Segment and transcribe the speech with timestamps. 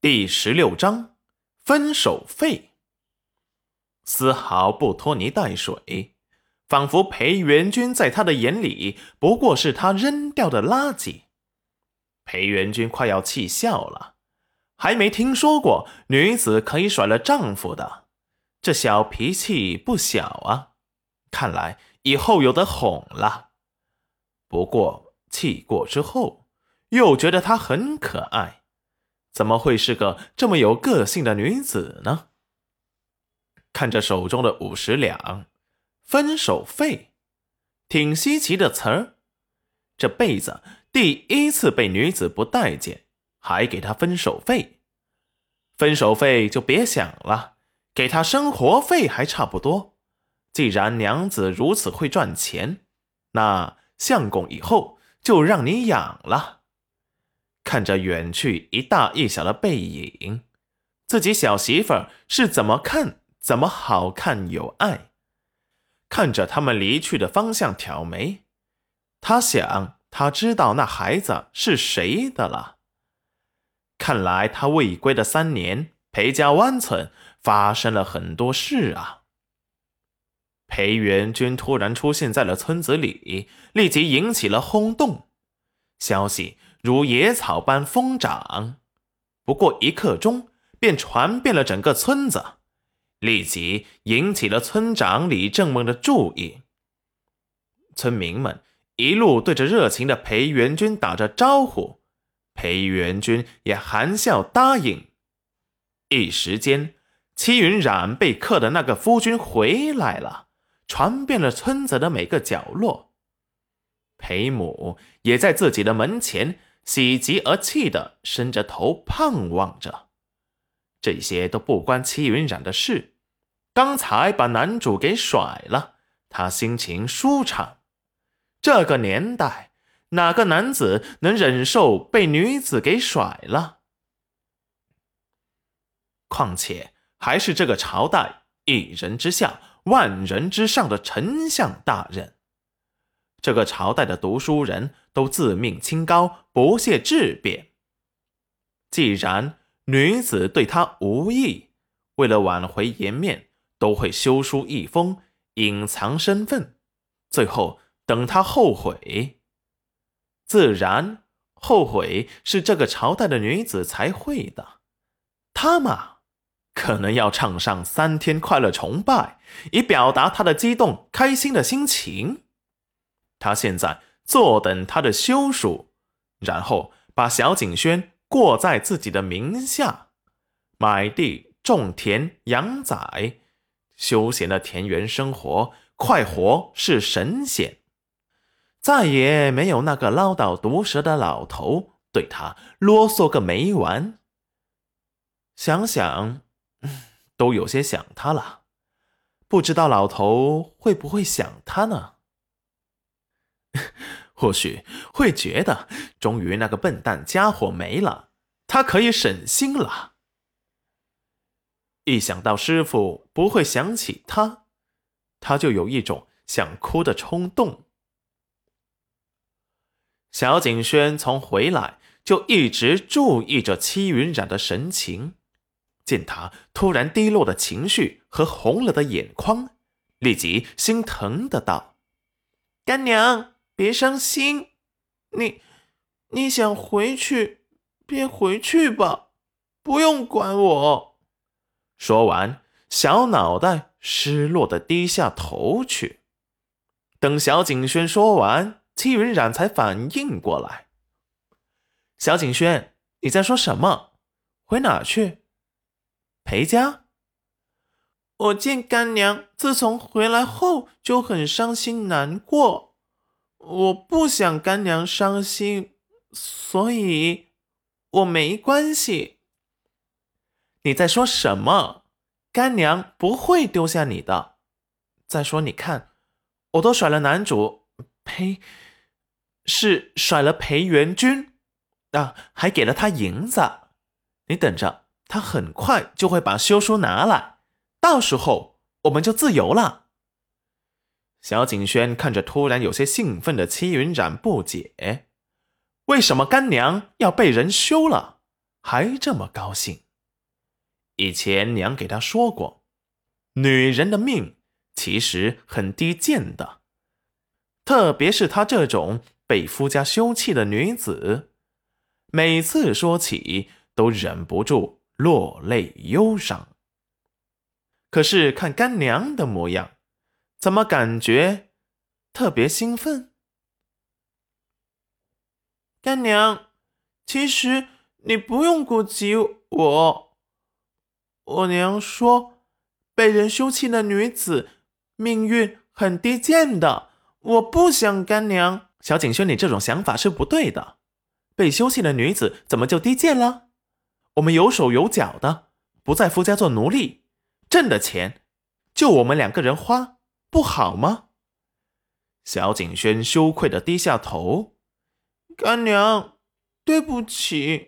[0.00, 1.16] 第十六章
[1.56, 2.70] 分手费，
[4.04, 6.14] 丝毫不拖泥带水，
[6.68, 11.22] 仿佛裴元君在他的眼里不过是他扔掉的垃圾。
[12.24, 14.14] 裴元君快要气笑了，
[14.76, 18.04] 还没听说过女子可以甩了丈夫的，
[18.62, 20.74] 这小脾气不小啊！
[21.32, 23.50] 看来以后有的哄了。
[24.46, 26.46] 不过气过之后，
[26.90, 28.57] 又觉得她很可爱，
[29.32, 32.28] 怎么会是个这么有个性的女子呢？
[33.72, 35.46] 看着手中的五十两
[36.02, 37.12] 分手费，
[37.88, 39.14] 挺稀奇的词儿。
[39.96, 43.04] 这辈子第一次被女子不待见，
[43.38, 44.80] 还给她分手费。
[45.76, 47.58] 分手费就别想了，
[47.94, 49.96] 给她生活费还差不多。
[50.52, 52.84] 既然娘子如此会赚钱，
[53.32, 56.57] 那相公以后就让你养了。
[57.68, 60.42] 看着远去一大一小的背影，
[61.06, 65.10] 自己小媳妇儿是怎么看怎么好看有爱。
[66.08, 68.44] 看着他们离去的方向，挑眉。
[69.20, 72.78] 他想，他知道那孩子是谁的了。
[73.98, 79.24] 看来他未归的三年，裴家湾村发生了很多事啊。
[80.66, 85.28] 裴元君突然出现在了村子里，立即引起了轰动，
[85.98, 88.76] 消息如野草般疯长，
[89.44, 90.48] 不过一刻钟
[90.78, 92.44] 便传遍了整个村子，
[93.18, 96.62] 立即引起了村长李正梦的注意。
[97.96, 98.62] 村民们
[98.96, 102.00] 一路对着热情的裴元君打着招呼，
[102.54, 105.08] 裴元君也含笑答应。
[106.10, 106.94] 一时间，
[107.34, 110.46] 戚云染被克的那个夫君回来了。
[110.86, 113.12] 传遍了村子的每个角落，
[114.16, 120.08] 裴母也在自己的门前喜极而泣的伸着头盼望着。
[121.02, 123.14] 这些都不关齐云染的事，
[123.74, 125.96] 刚才把男主给甩了，
[126.30, 127.80] 他心情舒畅。
[128.62, 129.72] 这个年代，
[130.12, 133.80] 哪个男子能忍受被女子给甩了？
[136.28, 139.60] 况且还是这个朝代一人之下。
[139.84, 142.37] 万人之上的丞相大人，
[143.40, 147.68] 这个朝代的读书人都自命清高，不屑质辩。
[148.90, 151.70] 既然女子对他无意，
[152.16, 155.18] 为了挽回颜面，都会修书一封，
[155.54, 156.76] 隐藏身份，
[157.30, 159.40] 最后等他后悔。
[160.46, 161.24] 自然
[161.54, 164.80] 后悔是这个朝代的女子才会的，
[165.54, 166.16] 他嘛。
[166.74, 169.40] 可能要唱上三天快乐崇拜，
[169.72, 172.44] 以表达他的激动、开心的心情。
[173.38, 175.90] 他现在坐等他的休书，
[176.38, 180.08] 然后把小景轩过在自己的名下，
[180.78, 183.38] 买地、种田、养崽，
[183.96, 187.78] 休闲的田园生活，快活是神仙。
[188.80, 194.18] 再也没有那个唠叨毒舌的老头对他啰嗦个没完。
[195.56, 196.42] 想想。
[197.36, 198.62] 都有些想他了，
[199.46, 202.14] 不知道老头会不会想他呢？
[204.34, 205.88] 或许会觉得，
[206.20, 208.30] 终于那个笨蛋家伙没了，
[208.66, 210.14] 他可以省心了。
[212.04, 214.64] 一想到师傅不会想起他，
[215.40, 217.84] 他就有一种想哭的冲动。
[220.32, 225.34] 小景轩从回来就一直注意着戚云染的神情。
[226.04, 229.76] 见他突然低落的情绪和红了的眼眶，
[230.18, 231.98] 立即心疼的道
[232.86, 234.70] ：“干娘，别伤心，
[235.30, 235.62] 你
[236.30, 237.60] 你想回去
[238.04, 239.28] 便回去吧，
[239.84, 241.20] 不用管我。”
[241.96, 246.22] 说完，小脑袋失落的低下头去。
[247.20, 250.88] 等小景轩说完，戚云染才反应过来
[252.18, 254.14] ：“小景轩，你在说什么？
[254.64, 255.44] 回哪去？”
[256.42, 257.04] 裴家，
[258.38, 262.87] 我见干娘自从回来后就很伤心难过，
[263.58, 265.94] 我不想干娘伤心，
[266.32, 267.48] 所以
[268.10, 269.38] 我没关系。
[270.82, 272.04] 你在说什么？
[272.50, 274.56] 干娘不会丢下你的。
[275.26, 276.12] 再说，你看，
[276.72, 277.86] 我都甩了男主，
[278.24, 278.60] 呸，
[279.66, 281.52] 是甩了裴元君，
[282.12, 283.60] 啊，还给了他银子。
[284.46, 285.04] 你等着。
[285.30, 287.58] 他很快就会把休书拿来，
[288.00, 290.06] 到时候我们就自由了。
[291.48, 294.92] 小景轩看着突然有些兴奋的戚云染，不解：
[296.04, 298.40] 为什么干娘要被人休了？
[298.82, 300.02] 还这么高兴。
[301.16, 302.84] 以前娘给他说过，
[303.54, 304.58] 女人的命
[304.94, 306.82] 其实很低贱的，
[307.86, 311.54] 特别是她这种被夫家休弃的女子，
[312.30, 316.68] 每次说起都忍不住落泪忧伤。
[318.10, 319.92] 可是看干娘的模样，
[320.58, 321.68] 怎么感觉
[322.32, 323.32] 特别兴奋？
[326.02, 326.66] 干娘，
[327.24, 327.88] 其实
[328.24, 330.36] 你不用顾及我。
[331.44, 332.64] 我娘说，
[333.14, 334.68] 被人休弃的女子
[335.14, 337.10] 命运很低贱的。
[337.40, 338.88] 我不想干娘。
[339.00, 340.98] 小景轩，你这种想法是不对的。
[341.54, 343.68] 被休弃的女子怎么就低贱了？
[344.34, 345.68] 我们有手有脚的，
[346.02, 347.24] 不在夫家做奴隶，
[347.70, 348.42] 挣的钱
[348.92, 350.17] 就我们两个人花，
[350.50, 351.28] 不好吗？
[352.44, 354.76] 小景轩羞愧的低下头。
[355.56, 356.38] 干娘，
[356.84, 357.87] 对不起。